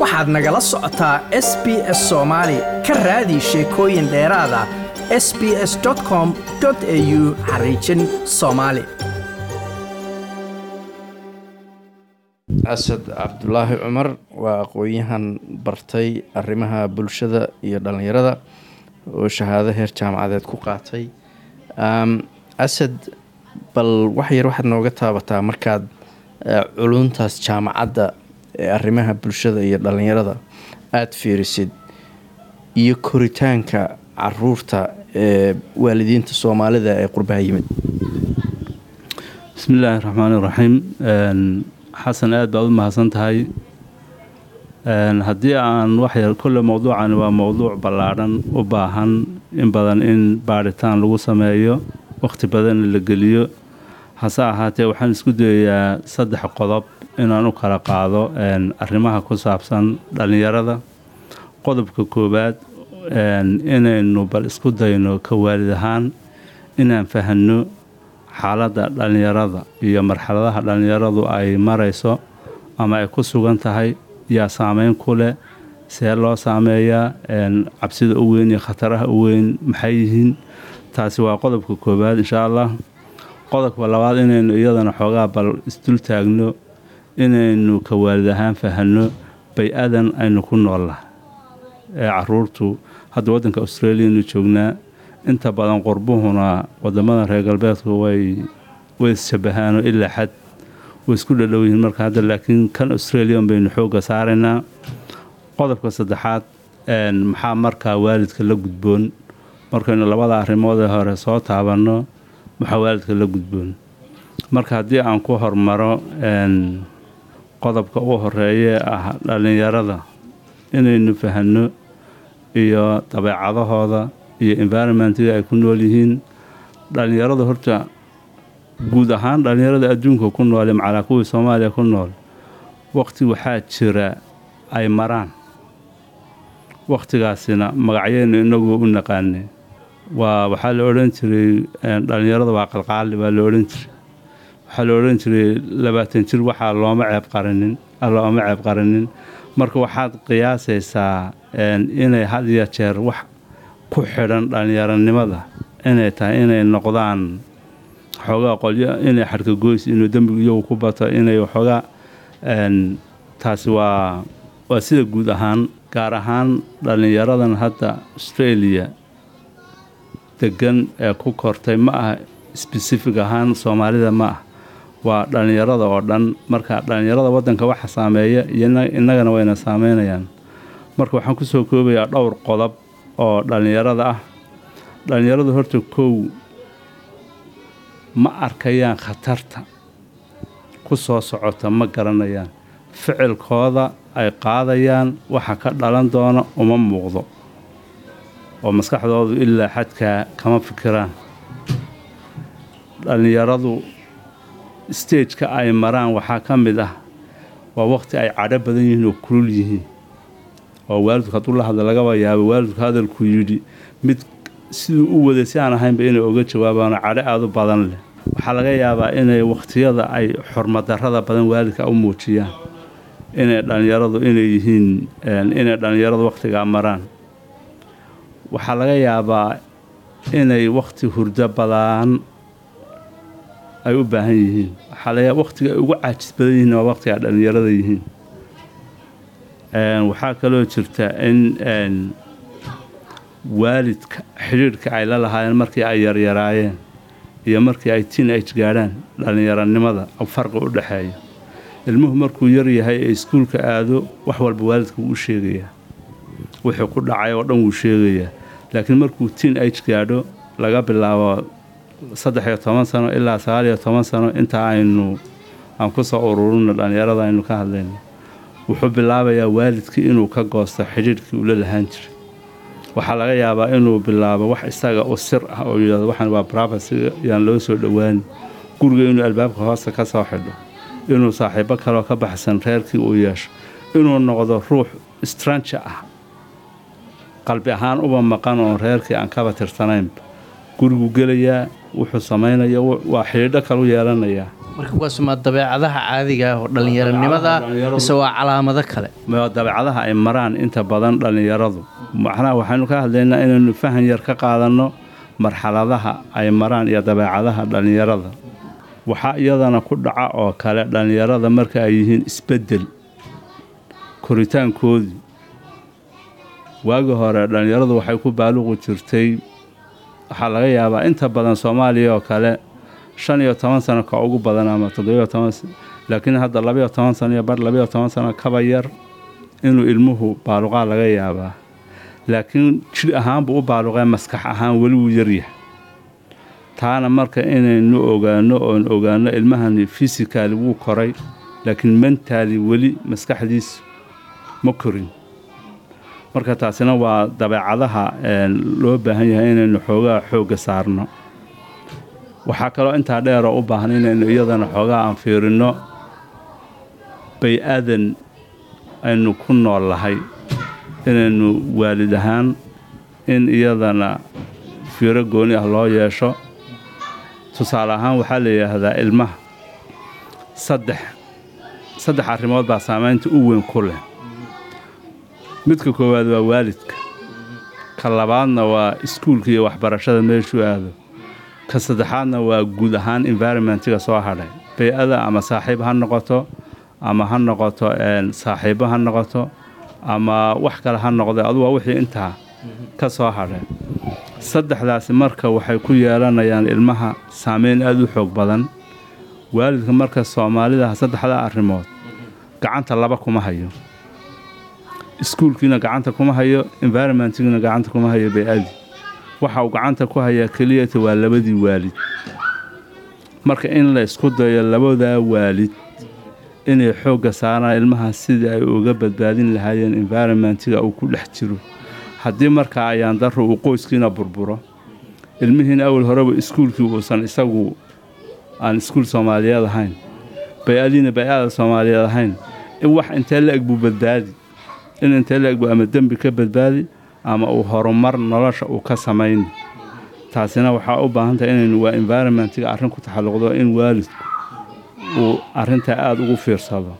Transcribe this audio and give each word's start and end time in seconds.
waxaad 0.00 0.28
nagala 0.34 0.60
socotaa 0.70 1.16
s 1.46 1.48
b 1.64 1.66
s 1.98 2.00
soomaali 2.10 2.58
ka 2.86 2.94
raadi 3.06 3.36
sheekooyin 3.50 4.06
dheeraada 4.14 4.60
s 5.24 5.26
b 5.38 5.40
s 5.70 5.72
com 6.08 6.28
au 6.64 7.20
xariijin 7.50 8.00
soomaali 8.38 8.82
asad 12.74 13.02
cabdulaahi 13.18 13.74
cumar 13.82 14.08
waa 14.42 14.56
aqoon-yahan 14.64 15.24
bartay 15.64 16.08
arrimaha 16.40 16.80
bulshada 16.96 17.42
iyo 17.66 17.78
dhallinyarada 17.84 18.32
oo 19.18 19.28
shahaado 19.36 19.70
heer 19.78 19.90
jaamacadeed 19.98 20.44
ku 20.50 20.56
qaatay. 20.66 21.04
Asad 22.66 22.96
bal 23.74 23.90
wax 24.18 24.30
yar 24.38 24.46
waxaad 24.50 24.66
nooga 24.72 24.90
taabataa 25.00 25.42
markaad 25.50 25.84
culuntaas 26.78 27.34
jaamacadda 27.46 28.04
ee 28.62 28.68
arrimaha 28.78 29.12
bulshada 29.22 29.60
iyo 29.68 29.78
dhallinyarada. 29.84 30.34
Aada 30.92 31.12
fiirisid. 31.20 31.70
Iyo 32.82 32.94
koritaanka 33.08 33.80
carruurta 34.20 34.80
ee 35.14 35.54
waalidiinta 35.84 36.32
soomaalida 36.42 36.92
ee 37.02 37.08
qurbaha 37.14 37.40
yimid. 37.46 37.66
Bismi 39.54 39.74
illaahi 39.76 40.00
raxmaan 40.06 40.32
iraxiim 40.38 40.74
xasan 42.02 42.32
aada 42.38 42.52
baad 42.54 42.66
u 42.70 42.76
mahadsan 42.78 43.08
tahay 43.14 43.38
haddii 45.28 45.54
aan 45.56 45.98
waxyar 46.04 46.34
kolle 46.42 46.60
mowduucani 46.70 47.14
waa 47.22 47.30
mowduuc 47.40 47.74
ballaadhan 47.84 48.32
u 48.58 48.62
baahan 48.64 49.12
in 49.62 49.68
badan 49.74 50.00
in 50.02 50.20
baadhitaan 50.48 50.96
lagu 51.02 51.18
sameeyo 51.18 51.74
wakhti 52.22 52.46
badanna 52.54 52.86
la 52.94 52.98
geliyo. 53.08 53.44
Hase 54.20 54.42
ahaatee 54.52 54.86
waxaan 54.90 55.10
isku 55.16 55.32
dayayaa 55.40 56.00
saddex 56.14 56.42
qodob 56.58 56.84
inaan 57.22 57.46
u 57.46 57.52
kala 57.52 57.78
qaado 57.88 58.22
arrimaha 58.82 59.20
ku 59.26 59.34
saabsan 59.44 59.98
dhallinyarada 60.16 60.74
qodobka 61.64 62.02
koowaad 62.14 62.56
inaynu 63.76 64.24
bal 64.32 64.44
isku 64.50 64.70
dayno 64.70 65.18
ka 65.26 65.34
waalid 65.36 65.70
ahaan 65.76 66.04
inaan 66.78 67.06
fahanno 67.12 67.58
xaaladda 68.40 68.88
dhallinyarada 68.98 69.60
iyo 69.82 70.02
marxaladaha 70.02 70.60
dhallinyaradu 70.66 71.22
ay 71.36 71.56
marayso 71.56 72.18
ama 72.78 72.96
ay 73.00 73.06
ku 73.08 73.22
sugan 73.22 73.58
tahay. 73.58 73.96
Yaa 74.30 74.48
saameyn 74.48 74.94
ku 74.94 75.14
leh 75.18 75.34
see 75.88 76.14
loo 76.14 76.36
saameeyaa 76.36 77.14
cabsida 77.80 78.14
u 78.14 78.24
weyn 78.32 78.50
iyo 78.50 78.60
khataraha 78.66 79.06
u 79.10 79.26
weyn 79.26 79.58
maxay 79.70 79.94
yihiin? 80.00 80.30
Taasi 80.94 81.18
waa 81.22 81.36
qodobka 81.42 81.74
koowaad 81.76 82.18
insha 82.22 82.44
allah. 82.46 82.70
Qodobka 83.50 83.86
labaad 83.90 84.16
inaynu 84.22 84.54
iyadana 84.54 84.92
xoogaa 84.98 85.26
bal 85.34 85.48
isdul 85.66 85.98
taagno 85.98 86.54
inaynu 87.16 87.80
ka 87.82 87.94
waalid 87.96 88.28
ahaan 88.28 88.54
fahanno 88.54 89.10
bay-adan 89.56 90.12
aynu 90.18 90.42
ku 90.42 90.56
noollahay 90.56 91.04
ee 91.96 92.08
caruurtu. 92.08 92.78
Hadda 93.14 93.28
waddanka 93.34 93.60
australianu 93.60 94.22
joognaa 94.22 94.76
inta 95.26 95.52
badan 95.52 95.82
qurbuhuna 95.82 96.66
waddamada 96.82 97.26
reer 97.30 97.42
galbeedku 97.48 97.90
way 98.00 98.46
isshabahaano 99.12 99.80
ilaa 99.82 100.08
xad 100.16 100.30
way 101.06 101.14
isku 101.18 101.34
dhadhow 101.34 101.62
yihiin 101.66 101.80
marka 101.84 102.00
hadda 102.06 102.22
laakiin 102.22 102.68
kan 102.76 102.92
australian 102.94 103.46
baynu 103.50 103.70
xoogga 103.74 104.00
saaraynaa. 104.08 104.62
Qodobka 105.58 105.90
saddexaad 105.90 106.42
maxaa 107.32 107.54
markaa 107.54 107.96
waalidka 108.04 108.44
la 108.46 108.54
gudboon? 108.54 109.10
Markaynu 109.72 110.06
labada 110.06 110.38
arrimood 110.42 110.78
ee 110.80 110.88
hore 110.94 111.16
soo 111.16 111.38
taabanno 111.40 112.06
maxaa 112.60 112.78
waalidka 112.82 113.12
la 113.14 113.26
gudboon? 113.26 113.74
Marka 114.54 114.76
haddii 114.80 115.00
aan 115.02 115.20
ku 115.20 115.34
hormaro 115.42 116.00
qodobka 117.62 118.00
u 118.00 118.16
horeeye 118.22 118.74
ah 118.94 119.14
dhallinyarada 119.26 119.98
inaynu 120.72 121.12
fahanno 121.14 121.64
iyo 122.62 123.02
dabeecadahooda 123.12 124.08
iyo 124.42 124.54
environmentiga 124.64 125.34
ay 125.36 125.42
ku 125.48 125.54
nool 125.56 125.80
yihiin. 125.80 126.20
Dhallinyarada 126.94 127.44
horta 127.48 127.76
guud 128.92 129.10
ahaan 129.12 129.42
dhallinyarada 129.44 129.86
adduunka 129.94 130.30
ku 130.36 130.42
noole 130.44 130.72
macalaa 130.72 131.02
kuwii 131.08 131.24
soomaaliya 131.32 131.70
ku 131.76 131.82
nool 131.84 132.10
waqti 132.94 133.22
waxaa 133.30 133.60
jira 133.68 134.06
ay 134.72 134.88
maraan. 134.88 135.28
Wakhtigaasina 136.90 137.70
magacyeynu 137.76 138.36
inagu 138.44 138.74
u 138.82 138.86
naqaanay. 138.86 139.44
Waa 140.16 140.48
waxaa 140.50 140.72
la 140.72 140.82
odhan 140.90 141.10
jiray 141.14 141.66
dhallinyarada 142.08 142.50
waa 142.56 142.66
qalqaali 142.72 143.14
baa 143.20 143.30
la 143.30 143.42
odhan 143.46 143.64
jiray 143.70 143.89
waxaa 144.70 144.84
la 144.86 144.92
odhan 144.98 145.18
jiray 145.22 145.48
labaatan 145.84 146.22
jir 146.28 146.40
waxaa 146.48 146.72
looma 146.72 147.04
ceeb 147.10 147.26
qarinin 147.32 147.72
looma 148.14 148.40
ceeb 148.48 148.60
qarinin. 148.66 149.06
Marka 149.58 149.76
waxaad 149.84 150.12
qiyaasaysaa 150.26 151.32
inay 152.04 152.24
had 152.32 152.46
iyo 152.48 152.64
jeer 152.76 152.96
wax 153.00 153.18
ku 153.90 154.02
xidhan 154.06 154.46
dhallinyaronimada 154.50 155.40
inay 155.84 156.10
tahay 156.18 156.42
inay 156.44 156.62
noqdaan 156.64 157.20
xoogaa 158.26 158.56
qolyo 158.62 158.90
inay 159.08 159.24
xarkagoys 159.30 159.82
inuu 159.90 160.08
dembigu 160.08 160.38
iyagu 160.40 160.62
ku 160.68 160.74
bato 160.76 161.04
inay 161.18 161.38
waxoogaa 161.44 161.82
taasi 163.42 163.68
waa 163.70 164.22
waa 164.70 164.80
sida 164.80 165.02
guud 165.12 165.28
ahaan 165.34 165.68
gaar 165.92 166.14
ahaan 166.14 166.62
dhallinyaradan 166.84 167.54
hadda 167.62 167.98
australia 168.16 168.86
degan 170.40 170.86
ee 171.00 171.12
ku 171.20 171.32
kortay 171.32 171.76
ma 171.76 171.92
aha 172.00 172.12
sbesifig 172.54 173.16
ahaan 173.18 173.54
soomaalida 173.62 174.10
ma 174.20 174.26
ah 174.32 174.38
waa 175.04 175.24
dhallinyarada 175.32 175.84
oo 175.88 176.00
dhan. 176.08 176.24
Marka 176.48 176.80
dhallinyarada 176.86 177.30
waddanka 177.34 177.64
waxa 177.66 177.88
saameeya 177.88 178.42
iyo 178.56 178.66
innagana 178.98 179.30
wayna 179.34 179.54
saameynayaan 179.56 180.24
marka 180.98 181.16
waxaan 181.16 181.36
ku 181.38 181.44
soo 181.44 181.64
koobayaa 181.64 182.06
dhowr 182.12 182.34
qodob 182.46 182.72
oo 183.18 183.42
dhallinyarada 183.48 184.04
ah. 184.12 184.18
Dhallinyaradu 185.08 185.52
horta 185.56 185.80
kow 185.94 186.28
ma 188.14 188.30
arkayaan 188.46 188.96
khatarta 188.98 189.60
ku 190.84 190.96
soo 190.96 191.20
socota 191.20 191.70
ma 191.70 191.86
garanayaan. 191.86 192.48
Ficilkooda 192.92 193.92
ay 194.14 194.28
qaadayaan 194.44 195.08
waxa 195.30 195.54
ka 195.56 195.68
dhalan 195.80 196.10
doona 196.12 196.42
uma 196.56 196.76
muuqdo. 196.76 197.22
Oo 198.62 198.72
maskaxdoodu 198.76 199.32
ilaa 199.40 199.68
xadkaa 199.72 200.26
kama 200.36 200.60
fikiraan. 200.60 201.10
Dhallinyaradu 203.06 203.72
stageka 204.90 205.46
ay 205.58 205.72
maraan 205.72 206.12
waxaa 206.16 206.40
ka 206.46 206.56
mid 206.56 206.78
ah 206.78 206.92
waa 207.76 207.86
waqti 207.94 208.14
ay 208.18 208.28
cadho 208.36 208.58
badan 208.58 208.84
yihiin 208.84 209.04
oo 209.06 209.14
kulul 209.24 209.48
yihiin. 209.48 209.82
Oo 210.90 211.00
waalidku 211.06 211.30
hadduu 211.36 211.54
la 211.58 211.64
hadla 211.68 211.82
lagaba 211.86 212.16
yaabo 212.16 212.44
waalidku 212.50 212.80
hadalku 212.80 213.24
yidhi 213.24 213.62
mid 214.02 214.18
siduu 214.70 215.06
u 215.06 215.26
waday 215.26 215.46
si 215.46 215.58
aan 215.58 215.72
ahaynba 215.78 216.02
inay 216.02 216.20
oga 216.20 216.42
jawaabaano 216.44 216.96
cadho 217.04 217.22
aada 217.22 217.44
u 217.46 217.48
badan 217.48 217.80
leh. 217.90 218.00
Waxaa 218.34 218.52
laga 218.58 218.72
yaabaa 218.82 219.10
inay 219.20 219.42
wakhtiyada 219.42 220.04
ay 220.10 220.26
xormadarrada 220.52 221.20
badan 221.22 221.46
waalidka 221.52 221.86
u 221.86 221.94
muujiyaan 221.94 222.50
inay 223.42 223.62
dhallinyaradu 223.62 224.18
inay 224.28 224.46
yihiin 224.58 224.86
inay 225.60 225.76
dhallinyaradu 225.82 226.22
wakhtigaa 226.30 226.64
maraan. 226.74 227.02
Waxaa 228.50 228.74
laga 228.80 228.94
yaabaa 229.06 229.48
inay 230.34 230.66
wakhti 230.68 231.06
hurdo 231.06 231.46
badaan 231.48 232.18
ay 233.84 233.94
u 233.94 234.04
baahan 234.04 234.36
yihiin. 234.44 234.70
Waxaa 234.90 235.12
ay 235.16 235.30
ugu 235.82 235.94
caajis 236.02 236.30
badan 236.38 236.52
yihiin 236.54 236.72
waa 236.76 236.86
wakhtiga 236.90 237.16
dhallinyarada 237.22 237.70
yihiin. 237.78 238.00
Waxaa 240.10 240.34
kaloo 240.40 240.64
jirta 240.72 241.06
in 241.28 241.38
waalidka 243.60 244.22
xidhiidhka 244.48 244.88
ay 244.92 245.04
la 245.06 245.16
lahaayeen 245.24 245.56
markii 245.56 245.84
ay 245.84 246.02
yaryaraayeen 246.04 246.74
iyo 247.46 247.60
markii 247.60 247.90
ay 247.92 248.02
tiin 248.04 248.30
age 248.30 248.52
gaadhaan 248.56 248.92
dhallinyaronimada 249.18 250.06
farqi 250.34 250.58
u 250.60 250.68
dhexeeya 250.68 251.14
ilmuhu 251.88 252.14
markuu 252.22 252.48
yar 252.48 252.68
yahay 252.68 252.98
ee 253.06 253.12
iskuulka 253.16 253.58
aado 253.64 254.04
wax 254.26 254.38
walba 254.40 254.64
waalidka 254.70 254.98
wuu 255.02 255.12
u 255.16 255.16
sheegayaa. 255.16 255.70
Wuxuu 256.64 256.88
ku 256.92 257.00
dhacay 257.00 257.32
oo 257.32 257.42
dhan 257.48 257.62
wuu 257.64 257.72
sheegayaa. 257.72 258.28
Laakiin 258.72 258.98
markuu 258.98 259.28
tiin 259.28 259.56
age 259.58 259.80
gaadho 259.86 260.24
laga 260.58 260.82
bilaabo 260.82 261.46
saddex 262.14 262.46
iyo 262.46 262.56
toban 262.56 262.84
sano 262.86 263.12
ilaa 263.12 263.38
sagaal 263.38 263.66
iyo 263.66 263.76
toban 263.76 264.04
sano 264.04 264.30
intaa 264.32 264.68
aynu 264.72 265.18
aan 265.78 265.90
ku 265.90 266.04
soo 266.04 266.20
ururino 266.32 266.72
dhallinyarada 266.72 267.22
aynu 267.28 267.42
ka 267.42 267.56
hadlayno 267.60 267.96
wuxuu 268.68 268.88
bilaabayaa 268.90 269.48
waalidkii 269.48 270.04
inuu 270.10 270.28
ka 270.28 270.44
goosto 270.44 270.84
xidhiidhkii 270.94 271.36
ula 271.40 271.54
lahaan 271.54 271.86
jiray. 271.86 272.12
Waxaa 272.96 273.14
laga 273.20 273.34
yaabaa 273.34 273.68
inuu 273.76 273.98
bilaabo 274.00 274.48
wax 274.52 274.62
isaga 274.72 275.04
u 275.04 275.16
sir 275.16 275.42
ah 275.50 275.62
oo 275.68 275.78
yidhahdo 275.78 276.06
waxaan 276.08 276.30
waa 276.34 276.42
bravacyga 276.42 277.10
yaan 277.22 277.44
loo 277.46 277.58
soo 277.58 277.76
dhowaani 277.76 278.22
guriga 278.80 279.10
inuu 279.10 279.24
albaabka 279.24 279.60
hoosta 279.64 279.92
ka 279.92 280.04
soo 280.04 280.24
xidho 280.24 280.52
inuu 281.08 281.32
saaxiibo 281.32 281.76
kaloo 281.76 282.02
ka 282.02 282.16
baxsan 282.16 282.60
reerkii 282.64 282.98
uu 283.00 283.14
yeesho 283.14 283.50
inuu 283.94 284.18
noqdo 284.18 284.62
ruux 284.70 284.88
strange 285.24 285.76
ah. 285.76 286.02
Qalbi 287.44 287.70
ahaan 287.72 287.98
uba 288.00 288.22
maqan 288.22 288.58
oo 288.60 288.76
reerkii 288.76 289.14
aan 289.16 289.28
kaba 289.28 289.52
tirsanaynba 289.52 290.20
gurigu 290.78 291.08
gelayaa 291.14 291.66
wuxuu 291.98 292.20
samaynaya 292.30 292.80
waa 293.12 293.24
xidhiidho 293.30 293.60
kalu 293.68 293.82
yeelanayaa. 293.92 294.48
Marka 294.76 294.92
kuwaasuma 294.96 295.36
dabeecadaha 295.44 295.98
caadiga 296.08 296.46
ah 296.54 296.58
oo 296.62 296.68
dhallinyaronimada 296.74 297.52
mise 297.94 298.12
waa 298.20 298.32
calaamado 298.38 298.82
kale? 298.92 299.08
Dabeecadaha 299.56 300.00
ay 300.08 300.14
maraan 300.14 300.54
inta 300.56 300.80
badan 300.90 301.14
dhallinyaradu. 301.22 301.80
Macnaha 302.24 302.54
waxaynu 302.60 302.84
ka 302.90 302.96
hadlaynaa 303.04 303.42
inaynu 303.44 303.72
fahan 303.74 304.04
yar 304.10 304.22
ka 304.26 304.34
qaadanno 304.42 304.86
marxaladaha 305.44 306.12
ay 306.38 306.48
maraan 306.60 306.86
iyo 306.88 307.00
dabeecadaha 307.02 307.62
dhallinyarada. 307.72 308.30
Waxaa 309.10 309.34
iyadana 309.42 309.80
ku 309.82 309.94
dhaca 309.98 310.30
oo 310.40 310.52
kale 310.62 310.82
dhallinyarada 310.92 311.48
marka 311.50 311.78
ay 311.86 311.92
yihiin 311.98 312.22
isbeddel 312.30 312.84
koritaankoodii 314.24 315.16
waagi 316.84 317.12
hore 317.20 317.46
dhallinyaradu 317.52 317.96
waxay 317.98 318.16
ku 318.22 318.30
baaluqi 318.32 318.76
jirtay 318.86 319.28
waxaa 320.30 320.48
laga 320.54 320.68
yaabaa 320.78 321.04
inta 321.08 321.28
badan 321.28 321.56
soomaaliya 321.62 322.14
oo 322.14 322.20
kale 322.20 322.52
shan 323.16 323.40
iyo 323.40 323.54
toban 323.54 323.80
sano 323.80 324.02
ka 324.02 324.16
ugu 324.24 324.38
badan 324.38 324.68
ama 324.68 324.90
toddobiyo 324.90 325.26
toban 325.26 325.52
laakiin 326.08 326.36
hadda 326.42 326.60
labayo 326.60 326.88
toban 326.88 327.14
sano 327.14 327.32
iyo 327.34 327.42
bar 327.42 327.58
labayo 327.58 327.86
toban 327.86 328.08
sano 328.08 328.32
kaba 328.32 328.60
yar 328.62 328.86
inuu 329.62 329.84
ilmuhu 329.92 330.38
baaluqaa 330.46 330.84
laga 330.84 331.06
yaabaa. 331.06 331.52
Laakiin 332.28 332.80
jir 332.94 333.16
ahaan 333.16 333.44
buu 333.46 333.58
u 333.58 333.62
baaluqee 333.62 334.04
maskax 334.04 334.42
ahaan 334.46 334.78
weli 334.82 334.94
wuu 334.94 335.10
yaryahay 335.18 335.50
taana 336.80 337.08
marka 337.08 337.40
inaynu 337.42 337.98
ogaano 338.12 338.56
oon 338.68 338.82
ogaano 338.92 339.28
ilmahani 339.38 339.86
fisikaali 339.86 340.54
wuu 340.54 340.74
koray 340.74 341.12
laakiin 341.66 341.94
mentaali 342.02 342.56
weli 342.58 342.90
maskaxdiisu 343.04 343.82
ma 344.64 344.72
korin 344.72 345.08
marka 346.34 346.54
taasina 346.60 346.94
waa 347.02 347.26
dabeecadaha 347.40 348.04
loo 348.82 348.96
baahan 349.04 349.28
yahay 349.32 349.50
inaynu 349.54 349.78
xoogaa 349.86 350.18
xoogga 350.30 350.56
saarno. 350.66 351.04
Waxaa 352.48 352.70
kaloo 352.76 352.94
intaa 352.98 353.20
dheeroo 353.26 353.58
u 353.58 353.62
baahan 353.70 353.90
inaynu 353.98 354.24
iyadana 354.32 354.66
xoogaa 354.74 355.00
aan 355.06 355.16
fiirinno 355.22 355.70
bay-adan 357.40 358.04
aynu 359.02 359.30
ku 359.42 359.52
nool 359.52 359.84
lahay. 359.90 360.16
Inaynu 361.06 361.46
waalid 361.78 362.12
ahaan 362.14 362.46
in 363.26 363.48
iyadana 363.48 364.08
fiiro 364.96 365.22
gooni 365.24 365.54
ah 365.56 365.66
loo 365.72 365.86
yeesho. 365.96 366.30
Tusaale 367.56 367.92
ahaan 367.98 368.18
waxaa 368.20 368.38
la 368.44 368.50
yidhaahdaa 368.56 368.94
ilmaha 369.02 369.34
saddex 370.54 371.00
saddex 372.04 372.26
arrimood 372.32 372.66
baa 372.70 372.78
saamaynta 372.86 373.26
u 373.36 373.38
weyn 373.48 373.62
ku 373.70 373.80
leh 373.82 373.98
midka 375.66 375.92
koowaad 375.92 376.26
waa 376.34 376.40
waalidka. 376.50 376.94
Ka 378.00 378.08
labaadna 378.08 378.64
waa 378.64 378.94
iskuulka 379.04 379.50
iyo 379.50 379.64
waxbarashada 379.64 380.22
meeshuu 380.22 380.62
aado. 380.62 380.90
Ka 381.68 381.78
saddexaadna 381.80 382.40
waa 382.40 382.64
guud 382.64 382.94
ahaan 382.94 383.26
environmentiga 383.26 383.98
soo 384.00 384.20
hadhay. 384.20 384.48
Bay-ada 384.78 385.22
ama 385.26 385.40
saaxiib 385.42 385.80
ha 385.82 385.92
noqoto 385.92 386.46
ama 387.00 387.24
ha 387.30 387.38
noqoto 387.38 387.86
saaxiibo 388.32 388.84
ha 388.90 388.96
noqoto 388.98 389.50
ama 390.02 390.54
wax 390.54 390.80
kale 390.80 390.98
ha 390.98 391.10
noqdo 391.10 391.40
adu 391.44 391.60
waa 391.62 391.72
wixii 391.76 391.98
intaa 392.02 392.32
ka 392.96 393.08
soo 393.10 393.30
hadhay. 393.30 393.60
Saddexdaasi 394.40 395.12
marka 395.12 395.50
waxay 395.50 395.78
ku 395.78 395.92
yeelanayaan 395.92 396.66
ilmaha 396.68 397.14
saameyn 397.28 397.82
aada 397.82 398.00
u 398.04 398.08
xoog 398.08 398.32
badan. 398.32 398.62
Waalidka 399.52 399.92
marka 399.92 400.24
soomaalida 400.24 400.94
saddexda 400.96 401.36
arrimood 401.44 401.84
gacanta 402.62 402.96
laba 402.96 403.16
kuma 403.16 403.40
hayo 403.40 403.68
iskuulkiina 405.20 405.78
gacanta 405.78 406.12
kuma 406.12 406.32
hayo 406.32 406.66
environmentigiina 406.82 407.58
gacanta 407.60 407.90
kuma 407.90 408.08
hayo 408.10 408.30
bay-adii 408.30 408.68
waxa 409.40 409.64
uu 409.64 409.68
gacanta 409.70 410.06
ku 410.06 410.18
hayaa 410.20 410.48
keliyata 410.48 410.98
waa 411.00 411.14
labadii 411.14 411.52
waalid. 411.54 411.92
Marka 413.44 413.68
in 413.68 413.94
la 413.94 414.02
isku 414.02 414.30
dayo 414.30 414.62
labadaa 414.62 415.18
waalid 415.20 415.70
inay 416.66 416.92
xoogga 416.92 417.32
saaraan 417.32 417.76
ilmaha 417.76 418.12
sidii 418.12 418.48
ay 418.48 418.62
uga 418.62 418.94
badbaadin 418.94 419.54
lahaayeen 419.54 419.94
environmentiga 419.94 420.82
uu 420.82 420.90
ku 420.92 421.06
dhex 421.08 421.28
jiro. 421.40 421.56
Haddii 422.22 422.48
markaa 422.48 422.88
ayaan 422.88 423.18
daro 423.18 423.46
uu 423.48 423.56
qoyskiina 423.56 424.10
burburo 424.10 424.58
ilmihiina 425.40 425.84
awal 425.84 426.04
horeba 426.04 426.32
iskuulkii 426.36 426.84
uusan 426.84 427.24
isagu 427.24 427.76
aan 428.60 428.76
iskuul 428.76 429.04
soomaaliyeed 429.04 429.64
ahayn 429.64 429.92
bay-adiina 430.66 431.12
bay-ada 431.12 431.50
soomaaliyeed 431.50 432.04
ahayn 432.04 432.34
wax 432.84 433.08
intee 433.16 433.40
la 433.40 433.52
eg 433.56 433.62
buu 433.64 433.76
badbaadi 433.76 434.32
in 435.02 435.12
intee 435.18 435.38
la 435.38 435.48
eg 435.52 435.58
buu 435.60 435.68
ama 435.72 435.86
dembi 435.86 436.16
ka 436.16 436.30
badbaadi 436.30 436.86
ama 437.24 437.46
uu 437.52 437.62
horumar 437.70 438.14
nolosha 438.18 438.66
uu 438.66 438.80
ka 438.80 438.96
samayni 438.96 439.46
taasina 440.32 440.72
waxaa 440.72 441.00
u 441.04 441.08
baahan 441.08 441.36
tahay 441.38 441.52
inaynu 441.54 441.76
waa 441.82 441.92
environmentiga 442.00 442.70
arrin 442.72 442.90
ku 442.90 443.00
taxalluqdo 443.00 443.48
in 443.60 443.68
waalidku 443.76 444.14
uu 445.20 445.34
arrintaa 445.54 445.96
aada 446.06 446.22
ugu 446.22 446.36
fiirsado. 446.36 446.92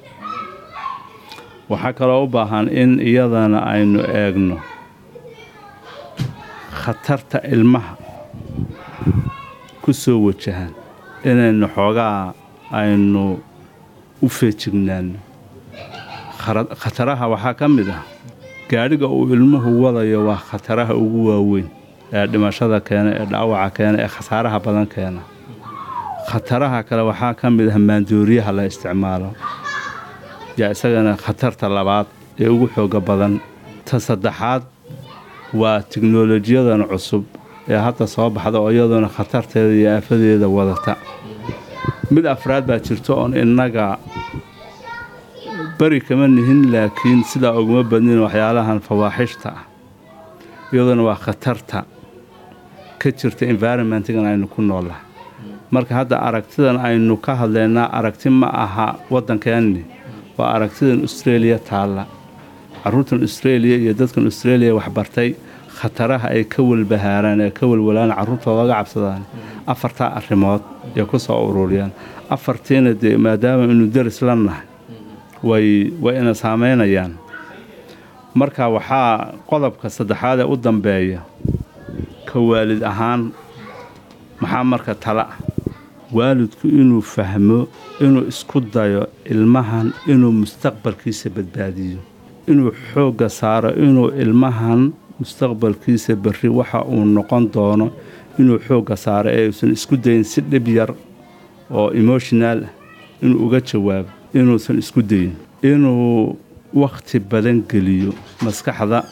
Waxaa 1.71 1.93
kaloo 1.99 2.25
u 2.25 2.27
baahan 2.27 2.67
in 2.83 2.99
iyadana 3.01 3.59
aynu 3.73 4.01
eegno 4.21 4.57
khatarta 6.83 7.39
ilmaha 7.55 7.95
ku 9.83 9.93
soo 10.03 10.19
wajahaan 10.27 10.73
inaynu 11.25 11.67
xoogaa 11.75 12.35
aynu 12.81 13.23
u 14.23 14.29
feejignaano 14.29 15.19
khataraha 16.45 17.29
waxaa 17.33 17.55
ka 17.55 17.69
mid 17.69 17.89
ah. 17.89 18.03
Gaadhiga 18.71 19.07
uu 19.09 19.29
ilmuhu 19.35 19.83
wadayo 19.85 20.27
waa 20.27 20.37
khataraha 20.51 20.95
ugu 20.95 21.27
waaweyn 21.29 21.69
ee 22.13 22.27
dhimashada 22.27 22.81
keena 22.81 23.11
ee 23.21 23.27
dhaawaca 23.33 23.71
keena 23.77 23.97
ee 24.05 24.09
khasaaraha 24.09 24.59
badan 24.65 24.87
keena. 24.87 25.21
Khataraha 26.31 26.83
kale 26.89 27.03
waxaa 27.11 27.35
ka 27.41 27.51
mid 27.51 27.69
ah 27.69 27.79
maandooriyaha 27.79 28.53
la 28.57 28.65
isticmaalo 28.71 29.31
yaa 30.57 30.71
isagana 30.75 31.17
khatarta 31.25 31.69
labaad 31.69 32.07
ee 32.41 32.49
ugu 32.49 32.67
xooga 32.75 33.01
badan. 33.01 33.41
Ta 33.85 33.99
saddexaad 34.01 34.63
waa 35.61 35.83
tiknolojiyadan 35.93 36.83
cusub 36.91 37.25
ee 37.69 37.77
hadda 37.87 38.07
soo 38.07 38.31
baxda 38.31 38.59
oo 38.65 38.71
iyaduna 38.71 39.09
khatarteeda 39.17 39.73
iyo 39.81 39.89
aafadeeda 39.97 40.47
wadata. 40.49 40.97
Mid 42.15 42.25
afraad 42.27 42.65
baa 42.71 42.79
jirto 42.87 43.13
oon 43.21 43.33
innaga 43.43 43.99
bari 45.81 46.01
kama 46.01 46.27
nihin 46.29 46.61
laakiin 46.73 47.21
sidaa 47.31 47.55
uguma 47.61 47.83
badnin 47.91 48.19
waxyaalahan 48.25 48.81
fawaaxishta 48.89 49.49
ah. 49.59 49.63
Iyaduna 50.73 51.03
waa 51.09 51.17
khatarta. 51.25 51.79
Ka 53.01 53.09
jirta 53.19 53.45
environmentigan 53.53 54.27
aynu 54.31 54.47
ku 54.55 54.61
noolahay 54.63 55.05
marka 55.75 55.93
hadda 55.99 56.17
aragtidan 56.29 56.77
aynu 56.89 57.17
ka 57.25 57.33
hadlaynaa 57.41 57.87
aragti 57.99 58.29
ma 58.41 58.49
aha 58.65 58.87
waddankeenni 59.11 59.83
waa 60.39 60.51
aragtidan 60.57 61.01
australia 61.07 61.59
taalla. 61.59 62.05
Caruurtan 62.83 63.21
australia 63.27 63.77
iyo 63.83 63.93
dadkan 64.01 64.25
australia 64.31 64.75
waxbartay 64.79 65.29
khataraha 65.81 66.29
ay 66.35 66.45
ka 66.45 66.61
walbahaaraan 66.63 67.41
ee 67.47 67.51
ka 67.59 67.65
walwalaan 67.71 68.11
carruurtooda 68.19 68.65
ga 68.71 68.75
cabsadaan 68.81 69.23
afartaa 69.73 70.09
arrimood 70.19 70.63
ee 70.99 71.05
ku 71.11 71.19
soo 71.19 71.41
ururiyaan. 71.49 71.93
Afartiina 72.35 72.93
dee 73.03 73.17
maadaama 73.17 73.65
inu 73.73 73.87
deris 73.95 74.19
la 74.23 74.35
nahay 74.35 74.67
way 75.43 75.91
way 76.01 76.15
ina 76.21 76.35
saameynayaan. 76.35 77.13
Marka 78.35 78.69
waxaa 78.69 79.35
qodobka 79.47 79.91
saddexaad 79.91 80.41
ee 80.41 80.49
u 80.53 80.57
dambeeya 80.57 81.21
ka 82.29 82.39
waalid 82.41 82.83
ahaan 82.83 83.33
maxaa 84.41 84.65
marka 84.65 84.95
tala? 84.95 85.27
Waalidku 86.13 86.67
inuu 86.69 87.03
fahmo 87.03 87.69
inuu 88.01 88.27
isku 88.29 88.61
dayo 88.61 89.07
ilmahan 89.25 89.93
inuu 90.07 90.33
mustaqbalkiisa 90.33 91.31
badbaadiyo. 91.31 91.99
Inuu 92.47 92.73
xoogga 92.93 93.29
saaro 93.29 93.71
inuu 93.71 94.09
ilmahan 94.23 94.93
mustaqbalkiisa 95.21 96.17
berri 96.17 96.49
waxa 96.49 96.83
uu 96.85 97.05
noqon 97.05 97.51
doono 97.55 97.93
inuu 98.39 98.59
xoogga 98.59 98.97
saaro 98.97 99.31
ee 99.31 99.47
uusan 99.49 99.73
isku 99.73 99.97
dayin 99.97 100.25
si 100.25 100.41
dhib 100.41 100.69
yar 100.69 100.91
oo 101.71 101.91
emotional 101.93 102.59
ah. 102.65 102.71
Inuu 103.23 103.47
uga 103.47 103.61
jawaabo 103.61 104.20
inuusan 104.35 104.79
isku 104.79 105.03
dayin 105.03 105.35
inuu 105.63 106.37
wakhti 106.75 107.19
badan 107.19 107.63
geliyo 107.71 108.13
maskaxda 108.45 109.03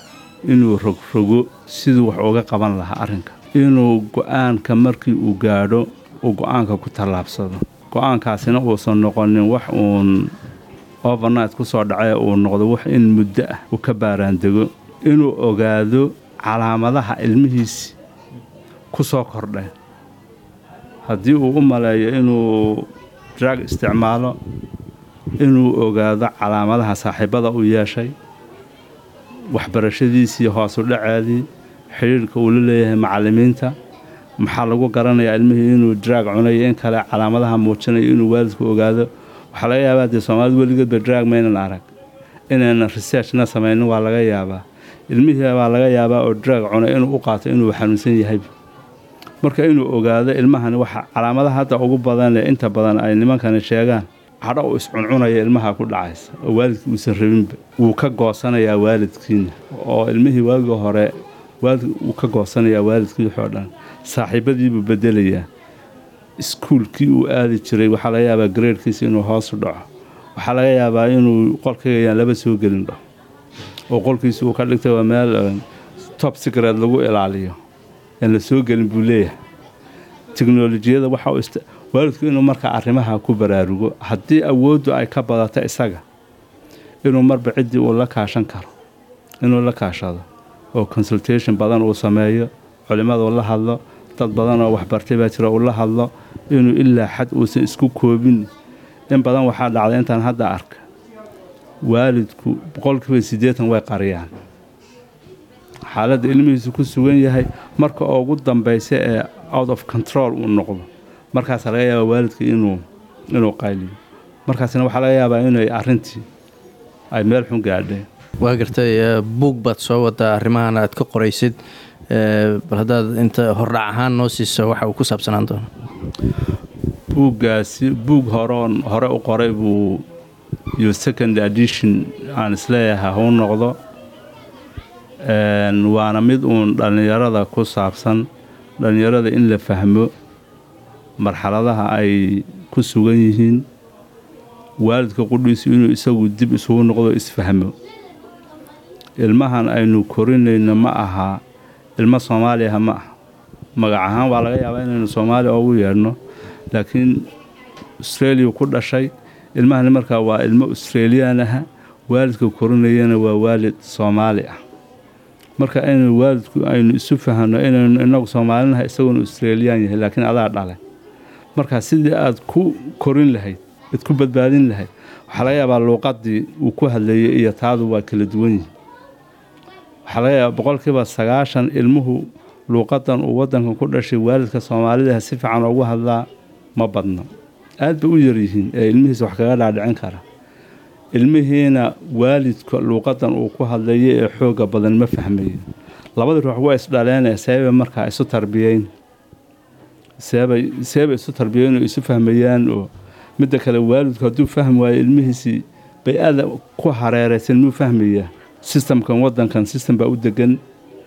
inuu 0.46 0.78
rogrogo 0.78 1.46
siduu 1.66 2.08
wax 2.08 2.18
uga 2.22 2.42
qaban 2.50 2.78
lahaa 2.78 3.02
arrinka 3.02 3.32
inuu 3.54 4.00
go'aanka 4.14 4.72
markii 4.76 5.14
uu 5.14 5.34
gaadho 5.34 5.88
uu 6.22 6.32
go'aanka 6.32 6.76
ku 6.78 6.88
tallaabsado. 6.90 7.58
Go'aankaasina 7.90 8.60
uusan 8.62 8.98
noqonin 9.02 9.48
wax 9.50 9.66
uun 9.72 10.30
overnight 11.04 11.54
ku 11.58 11.64
soo 11.64 11.82
dhacay 11.84 12.14
uu 12.14 12.36
noqdo 12.36 12.64
wax 12.78 12.86
in 12.86 13.10
muddo 13.16 13.42
ah 13.50 13.58
uu 13.72 13.78
ka 13.82 13.92
baaraandego 13.94 14.70
inuu 15.02 15.34
ogaado 15.34 16.12
calaamadaha 16.38 17.18
ilmihiisi 17.24 17.94
ku 18.94 19.02
soo 19.04 19.24
kordhay. 19.26 19.66
Haddii 21.10 21.34
uu 21.34 21.50
u 21.58 21.60
maleeyo 21.62 22.08
inuu 22.18 22.86
drug 23.38 23.58
isticmaalo 23.66 24.36
inuu 25.44 25.70
ogaado 25.86 26.28
calaamadaha 26.38 26.94
saaxiibada 27.02 27.50
uu 27.50 27.64
yeeshay 27.74 28.08
waxbarashadiisii 29.54 30.46
hoosu 30.56 30.82
dhaceedii 30.82 31.42
xidhiirhka 31.98 32.36
uu 32.40 32.50
la 32.50 32.60
leeyahay 32.68 32.96
macallimiinta. 32.96 33.68
Maxaa 34.38 34.66
lagu 34.70 34.88
garanayaa 34.88 35.34
ilmihii 35.36 35.74
inuu 35.74 35.94
drag 35.94 36.24
cunayo 36.26 36.62
in 36.68 36.74
kale 36.74 36.98
calaamadaha 37.10 37.56
muujinayo 37.58 38.04
inuu 38.12 38.30
waalidku 38.32 38.64
ogaado? 38.72 39.04
Waxaa 39.52 39.68
laga 39.68 39.80
yaabaa 39.86 40.06
dee 40.12 40.20
soomaalida 40.20 40.58
weligeedba 40.60 40.98
drag 41.06 41.24
maynan 41.26 41.56
arag. 41.56 41.82
Inaynan 42.50 42.88
researchna 42.96 43.46
samaynin 43.46 43.82
waa 43.90 44.00
laga 44.00 44.20
yaabaa. 44.22 44.62
Ilmihii 45.10 45.42
baa 45.58 45.68
laga 45.68 45.88
yaabaa 45.88 46.20
oo 46.26 46.34
drag 46.34 46.62
cunay 46.70 46.92
inuu 46.96 47.16
u 47.16 47.18
qaato 47.18 47.50
inuu 47.50 47.72
xanuunsan 47.72 48.14
yahay. 48.20 48.38
Marka 49.42 49.66
inuu 49.66 49.86
ogaado 49.96 50.32
ilmahani 50.32 50.76
waxa 50.76 51.00
calaamadaha 51.14 51.54
hadda 51.58 51.76
ugu 51.78 51.98
badan 51.98 52.36
ee 52.36 52.48
inta 52.50 52.68
badan 52.70 53.00
ay 53.00 53.14
nimankani 53.14 53.60
sheegaan 53.60 54.02
uu 54.64 54.76
iscuncunaya 54.76 55.42
ilmaha 55.42 55.74
ku 55.74 55.84
dhacaysa 55.84 56.32
oo 56.46 56.52
waalidkii 56.58 56.90
uusan 56.92 57.14
rabinba 57.20 57.54
wuu 57.78 57.94
ka 57.94 58.08
goosanayaa 58.10 58.76
waalidkiina 58.76 59.50
oo 59.86 60.10
ilmihii 60.10 60.40
waagii 60.50 60.78
hore 60.84 61.04
wuu 61.62 62.12
ka 62.20 62.26
goosanayaa 62.28 62.82
waalidkii 62.88 63.24
waxoo 63.28 63.48
dhan 63.54 63.66
saaxiibadiibuu 64.02 64.82
bedelayaa 64.82 65.44
iskuulkii 66.38 67.08
uu 67.08 67.26
aadi 67.38 67.58
jiray 67.66 67.88
waxaa 67.88 68.10
laga 68.10 68.24
yaabaa 68.30 68.48
gradekiisa 68.48 69.06
inuu 69.06 69.22
hoosu 69.22 69.56
dhaco. 69.56 69.82
Waxaa 70.36 70.54
laga 70.54 70.68
yaabaa 70.68 71.06
inuu 71.08 71.56
qolkayayaan 71.64 72.16
laba 72.18 72.34
soo 72.34 72.56
gelin 72.56 72.84
dhaho 72.86 73.00
oo 73.90 74.00
qolkiisa 74.00 74.46
uu 74.46 74.52
ka 74.54 74.64
dhigtay 74.64 74.92
waa 74.92 75.02
meel 75.04 75.58
top 76.18 76.36
secret 76.36 76.78
lagu 76.78 77.02
ilaaliyo. 77.02 77.52
Aan 78.22 78.32
la 78.32 78.40
soo 78.40 78.62
gelin 78.62 78.88
buu 78.88 79.02
leeyahay. 79.02 79.34
Teknolojiyada 80.34 81.08
waxa 81.10 81.30
waalidku 81.92 82.26
inuu 82.26 82.42
markaa 82.42 82.72
arrimaha 82.78 83.18
ku 83.18 83.34
baraarugo 83.34 83.88
haddii 84.08 84.42
awooddu 84.52 84.90
ay 84.94 85.06
ka 85.06 85.22
badato 85.22 85.60
isaga 85.64 86.00
inuu 87.04 87.22
marba 87.22 87.50
ciddii 87.56 87.78
uu 87.80 87.92
la 87.92 88.06
kaashan 88.06 88.44
karo 88.44 88.68
inuu 89.42 89.60
la 89.68 89.72
kaashado 89.72 90.20
oo 90.74 90.84
consultation 90.84 91.56
badan 91.56 91.82
uu 91.82 91.94
sameeyo 91.94 92.48
culimmadu 92.88 93.30
la 93.30 93.42
hadlo 93.42 93.80
dad 94.18 94.30
badan 94.38 94.60
oo 94.60 94.72
waxbartay 94.76 95.16
baa 95.16 95.28
jira 95.28 95.48
uu 95.50 95.58
la 95.68 95.72
hadlo 95.72 96.10
inuu 96.50 96.74
ilaa 96.82 97.08
xad 97.16 97.28
uusan 97.32 97.64
isku 97.64 97.88
koobin. 97.88 98.46
In 99.10 99.22
badan 99.22 99.44
waxaa 99.48 99.68
dhacday 99.70 99.98
intaan 99.98 100.20
hadda 100.26 100.46
arka 100.56 100.76
waalidku 101.82 102.48
boqolkiiba 102.74 103.20
siddeetan 103.28 103.68
way 103.72 103.80
qariyaan. 103.80 104.28
Xaaladda 105.94 106.28
ilmihiisu 106.28 106.72
ku 106.72 106.84
sugan 106.84 107.16
yahay 107.22 107.44
marka 107.78 108.04
ugu 108.04 108.36
dambaysa 108.36 108.96
ee 108.96 109.22
out 109.52 109.68
of 109.70 109.84
control 109.86 110.32
uu 110.34 110.48
noqdo 110.58 110.82
markaasaa 111.36 111.72
laga 111.72 111.84
yaabaa 111.90 112.08
waalidka 112.12 112.42
inuu 112.54 112.76
inuu 113.36 113.52
qayliyo 113.62 113.92
markaasna 114.48 114.84
waxaa 114.86 115.02
laga 115.04 115.14
yaabaa 115.20 115.40
inay 115.48 115.68
arrintii 115.78 116.22
ay 117.14 117.22
meel 117.30 117.44
xun 117.48 117.60
gaadheen 117.66 118.04
waa 118.42 118.54
gartay 118.60 118.90
buug 119.40 119.56
baad 119.64 119.78
soo 119.86 120.00
wadaa 120.06 120.32
arrimahan 120.38 120.76
aad 120.76 120.92
ka 120.98 121.04
qoraysid. 121.12 121.54
Bal 122.68 122.78
haddaad 122.82 123.06
inta 123.22 123.42
hordhac 123.58 123.86
ahaan 123.92 124.12
noo 124.18 124.28
siiso 124.32 124.68
waxa 124.70 124.86
uu 124.88 124.94
ku 124.98 125.04
saabsanaan 125.04 125.46
doono. 125.48 125.66
Buuggaasi 127.14 127.90
buug 128.06 128.30
horoon 128.34 128.80
hore 128.92 129.08
u 129.16 129.18
qoray 129.28 129.50
buu 129.52 130.00
iyo 130.78 130.92
second 130.92 131.36
edition 131.48 131.90
aan 132.36 132.52
is 132.56 132.64
leeyahay 132.72 133.12
hau 133.16 133.28
noqdo. 133.40 133.68
Waana 135.96 136.20
mid 136.22 136.42
uun 136.44 136.76
dhallinyarada 136.78 137.44
ku 137.50 137.64
saabsan 137.64 138.26
dhallinyarada 138.80 139.28
in 139.32 139.48
la 139.50 139.58
fahmo 139.58 140.10
marxaladaha 141.18 141.84
ay 141.98 142.42
ku 142.70 142.80
sugan 142.82 143.16
yihiin 143.18 143.56
waalidka 144.78 145.22
qudhiisu 145.30 145.66
inuu 145.74 145.90
isagu 145.96 146.28
dib 146.38 146.50
isugu 146.54 146.82
noqdo 146.88 147.10
isfahmo. 147.18 147.74
Ilmahan 149.18 149.66
aynu 149.68 150.04
korinayno 150.06 150.74
ma 150.78 150.90
aha 151.04 151.28
ilmo 151.98 152.18
soomaaliyaha 152.22 152.78
ma 152.78 152.92
aha. 152.98 153.10
Magac 153.78 154.02
ahaan 154.06 154.26
waa 154.30 154.42
laga 154.46 154.56
yaabaa 154.62 154.82
inaynu 154.86 155.08
soomaaliya 155.10 155.52
ugu 155.58 155.72
yeedhno 155.82 156.12
laakiin 156.72 157.10
australia 157.98 158.46
ku 158.54 158.64
dhashay. 158.66 159.10
Ilmahani 159.58 159.90
markaa 159.90 160.20
waa 160.22 160.38
ilmo 160.46 160.70
australiyaan 160.70 161.40
aha 161.42 161.60
waalidka 162.08 162.46
korinayana 162.58 163.18
waa 163.18 163.34
waalid 163.34 163.74
soomaali 163.82 164.46
ah. 164.46 164.58
Marka 165.58 165.82
aynu 165.82 166.14
waalidku 166.20 166.62
aynu 166.62 166.94
isu 166.94 167.18
fahanno 167.18 167.58
inaynu 167.58 167.98
inagu 168.06 168.26
soomaalinaha 168.30 168.86
isaguna 168.86 169.18
australiyaan 169.26 169.82
yahay 169.84 169.98
laakiin 169.98 170.26
adaa 170.30 170.48
dhalay 170.54 170.78
markaa 171.58 171.80
sidii 171.88 172.14
aad 172.24 172.38
ku 172.50 172.60
korin 173.02 173.30
lahayd 173.36 173.58
aad 173.92 174.02
ku 174.06 174.12
badbaadin 174.20 174.64
lahayd 174.70 174.90
waxaa 175.28 175.44
laga 175.44 175.56
yaabaa 175.60 175.80
luuqadii 175.88 176.40
uu 176.64 176.72
ku 176.78 176.84
hadlayay 176.92 177.32
iyo 177.40 177.52
taadu 177.60 177.84
waa 177.92 178.02
kala 178.08 178.24
duwan 178.32 178.52
yihiin 178.52 178.66
waxaa 180.04 180.20
laga 180.24 180.36
yaabaa 180.40 180.56
boqolkiiba 180.58 181.02
sagaashan 181.16 181.66
ilmuhu 181.80 182.14
luuqadan 182.72 183.20
uu 183.28 183.36
wadankan 183.40 183.74
ku 183.80 183.84
dhashay 183.92 184.18
waalidka 184.26 184.60
soomaalidaha 184.60 185.20
si 185.26 185.34
fiican 185.40 185.64
ugu 185.70 185.82
hadlaa 185.90 186.22
ma 186.78 186.86
badno 186.94 187.22
aad 187.84 187.96
bay 188.02 188.10
u 188.10 188.16
yaryihiin 188.28 188.66
ee 188.80 188.86
ilmihiisa 188.92 189.24
wax 189.26 189.34
kaga 189.38 189.54
dhaadhicin 189.60 189.94
kara. 190.00 190.20
Ilmihiina 191.12 191.84
waalidka 192.20 192.76
luuqadan 192.88 193.32
uu 193.40 193.48
ku 193.56 193.62
hadlayo 193.70 194.10
ee 194.24 194.28
xooga 194.38 194.64
badan 194.72 194.94
ma 195.00 195.06
fahmayo 195.06 195.56
labadii 196.16 196.44
ruux 196.46 196.58
waa 196.66 196.74
isdhaleenee 196.80 197.36
seebay 197.44 197.72
markaa 197.80 198.06
isu 198.12 198.24
tarbiyeyn 198.32 198.82
seebay 200.18 200.62
seebay 200.82 201.14
isu 201.20 201.32
tarbiyeyn 201.32 201.76
oo 201.78 201.84
isu 201.88 202.00
fahmayaan 202.02 202.68
oo 202.70 202.84
midda 203.38 203.58
kale 203.58 203.78
waalidku 203.78 204.24
hadduu 204.24 204.46
fahmi 204.46 204.80
waayo 204.82 205.00
ilmihiisii 205.00 205.62
bay 206.04 206.16
aada 206.26 206.44
ku 206.76 206.88
hareeraysan 207.00 207.56
muu 207.62 207.70
fahmayaa 207.80 208.28
sistamkan 208.60 209.16
wadankan 209.22 209.64
sistem 209.66 209.96
baa 209.98 210.06
u 210.10 210.16
degan 210.16 210.58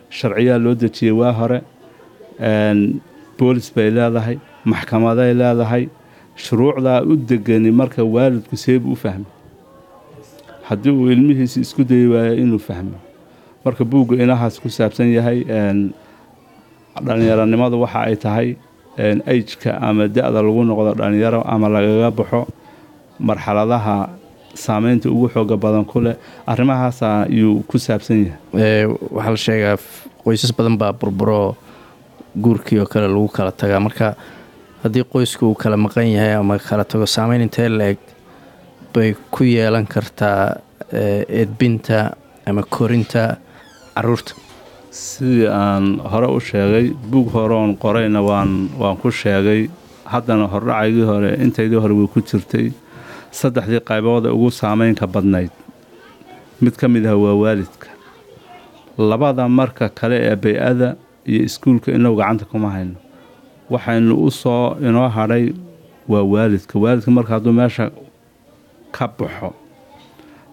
sharciyaa 0.10 0.58
loo 0.64 0.76
dejiyey 0.76 1.12
waa 1.20 1.32
hore 1.40 1.60
boolis 3.40 3.68
bay 3.76 3.90
leedahay 3.92 4.38
maxkamaday 4.66 5.34
leedahay 5.34 5.84
shuruucdaa 6.36 7.02
u 7.04 7.16
degani 7.30 7.72
marka 7.72 8.04
waalidku 8.04 8.56
seebuu 8.58 8.94
u 8.96 8.96
fahmay 8.96 9.32
haddii 10.68 10.92
uu 10.92 11.10
ilmihiisi 11.12 11.60
isku 11.62 11.84
dayi 11.84 12.08
waayo 12.08 12.36
inuu 12.36 12.60
fahmo. 12.60 12.96
Marka 13.66 13.84
buugga 13.86 14.16
inahaas 14.24 14.56
ku 14.62 14.70
saabsan 14.70 15.12
yahay 15.14 15.40
dhallinyaronimadu 17.06 17.82
waxa 17.82 18.00
ay 18.08 18.16
tahay 18.16 18.48
ajka 18.98 19.78
ama 19.82 20.08
da-da 20.08 20.42
lagu 20.42 20.64
noqdo 20.64 20.94
dhallinyaro 21.00 21.42
ama 21.46 21.68
lagaga 21.70 22.12
baxo 22.12 22.42
marxaladaha 23.20 24.10
saameynta 24.54 25.10
ugu 25.10 25.28
xooga 25.34 25.56
badan 25.58 25.86
ku 25.86 26.00
leh 26.02 26.16
arrimahaasa 26.48 27.24
ayuu 27.30 27.64
ku 27.68 27.78
saabsan 27.80 28.26
yahay. 28.26 28.86
Waxaa 29.16 29.32
la 29.32 29.38
sheegaa 29.38 29.78
qoysas 30.24 30.52
badan 30.58 30.78
baa 30.78 30.92
burburo 30.94 31.56
guurkii 32.36 32.80
oo 32.80 32.86
kale 32.86 33.08
lagu 33.08 33.28
kala 33.28 33.52
tagaa. 33.52 33.80
Marka 33.80 34.16
haddii 34.84 35.04
qoysku 35.14 35.46
uu 35.48 35.56
kala 35.56 35.78
maqan 35.78 36.08
yahay 36.12 36.34
ama 36.36 36.58
kala 36.60 36.84
tago 36.84 37.06
saameyn 37.06 37.42
intee 37.42 37.70
la-eg 37.70 37.98
bay 38.94 39.16
ku 39.32 39.44
yeelan 39.44 39.88
kartaa 39.88 40.58
edbinta 41.42 42.12
ama 42.46 42.64
korinta 42.64 43.38
carruurta 43.96 44.34
sidii 44.92 45.48
aan 45.48 46.00
hore 46.12 46.28
u 46.36 46.40
sheegay 46.40 46.92
buug 47.12 47.30
horoon 47.34 47.76
qorayna 47.84 48.22
waan 48.30 48.70
waan 48.80 48.98
ku 48.98 49.12
sheegay. 49.12 49.70
Haddana 50.12 50.48
hordhacaygii 50.52 51.06
hore 51.12 51.32
intaydii 51.44 51.80
hore 51.84 51.94
way 52.00 52.08
ku 52.14 52.20
jirtay. 52.22 52.72
Saddexdii 53.32 53.80
qaybood 53.90 54.26
ee 54.26 54.34
ugu 54.36 54.50
saameynka 54.52 55.08
badnayd. 55.08 55.52
Mid 56.62 56.76
ka 56.76 56.88
mid 56.88 57.06
ah 57.06 57.16
waa 57.24 57.34
waalidka. 57.44 57.88
Labada 58.98 59.48
marka 59.48 59.90
kale 59.90 60.18
ee 60.30 60.36
bay-ada 60.36 60.96
iyo 61.26 61.44
iskuulka 61.48 61.92
inagu 61.92 62.16
gacanta 62.20 62.46
kuma 62.46 62.70
hayno. 62.76 62.96
Waxaynu 63.70 64.16
u 64.28 64.32
soo 64.32 64.76
inoo 64.88 65.08
hadhay 65.10 65.54
waa 66.08 66.24
waalidka. 66.34 66.80
Waalidka 66.80 67.12
marka 67.12 67.34
hadduu 67.40 67.54
meesha 67.54 67.90
ka 68.92 69.08
baxo 69.08 69.54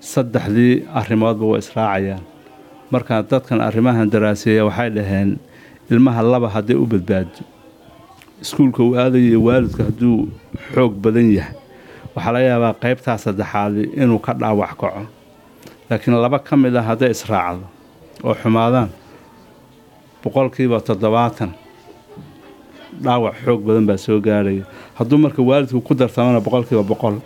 saddexdii 0.01 0.87
arrimoodba 0.95 1.45
waa 1.51 1.59
israacayaan 1.59 2.23
marka 2.93 3.23
dadkan 3.31 3.61
arrimahan 3.61 4.09
daraaseeya 4.13 4.65
waxay 4.69 4.91
dhaheen 4.97 5.31
ilmaha 5.91 6.23
laba 6.33 6.49
hadday 6.55 6.77
u 6.77 6.87
badbaado 6.93 7.43
iskuulka 8.43 8.81
uu 8.83 8.95
aadayo 9.03 9.39
waalidka 9.47 9.83
hadduu 9.89 10.29
xoog 10.75 10.93
badan 11.05 11.29
yahay 11.39 11.57
waxaa 12.15 12.33
laga 12.35 12.47
yaabaa 12.53 12.75
qaybtaa 12.83 13.19
saddexaadi 13.25 13.83
inuu 14.03 14.19
ka 14.27 14.33
dhaawac 14.41 14.73
kaco. 14.81 15.03
Laakiin 15.91 16.15
laba 16.25 16.39
ka 16.39 16.55
mid 16.57 16.75
ah 16.77 16.85
hadday 16.89 17.11
israacdo 17.17 17.65
oo 18.25 18.35
xumaadaan 18.43 18.91
boqolkiiba 20.23 20.81
toddobaatan 20.89 21.51
dhaawac 23.05 23.35
xoog 23.45 23.61
badan 23.67 23.85
baa 23.89 23.97
soo 24.05 24.19
gaarhaya 24.27 24.65
hadduu 24.99 25.19
marka 25.25 25.41
waalidku 25.43 25.81
ku 25.87 25.93
darsamana 25.95 26.41
boqolkiiba 26.47 26.83
boqol 26.91 27.17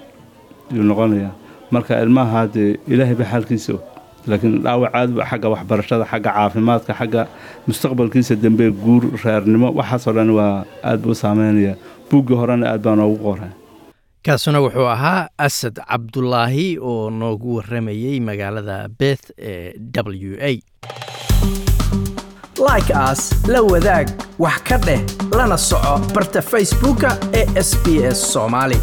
yuu 0.75 0.85
noqonayaa. 0.90 1.33
Marka 1.73 1.92
ilmaha 2.04 2.40
dee 2.54 2.76
ilaahayba 2.92 3.25
xaalkiisa 3.33 3.73
og 3.76 3.83
laakiin 4.26 4.54
dhaawac 4.64 4.92
aad 5.00 5.10
xagga 5.30 5.48
waxbarashada 5.54 6.04
xagga 6.12 6.30
caafimaadka 6.36 6.92
xagga 7.00 7.22
mustaqbalkiisa 7.68 8.34
dambe 8.44 8.66
guur 8.84 9.02
reernimo 9.24 9.68
waxaasoo 9.78 10.12
dhan 10.18 10.30
waa 10.38 10.64
aad 10.88 11.00
buu 11.02 11.10
u 11.16 11.20
saameynayaa. 11.24 11.76
Buuggii 12.10 12.36
horena 12.40 12.66
aad 12.72 12.82
baa 12.84 12.94
noogu 13.00 13.16
qoray 13.26 13.50
kaasuna 14.26 14.58
wuxuu 14.64 14.86
ahaa 14.96 15.28
asad 15.46 15.76
cabdulaahi 15.90 16.66
oo 16.90 17.10
noogu 17.10 17.56
waramayey 17.56 18.20
magaalada 18.20 18.76
beth 19.00 19.24
ee 19.38 19.72
w 20.30 20.36
a. 20.50 20.52
Like 22.68 22.92
aas 22.94 23.22
la 23.52 23.60
wadaag 23.62 24.06
wax 24.38 24.58
ka 24.68 24.76
dheh 24.86 25.00
lana 25.38 25.56
soco 25.58 25.94
barta 26.14 26.40
facebooka 26.52 27.10
ee 27.38 27.46
sb 27.68 27.86
s 28.12 28.20
soomaali 28.32 28.78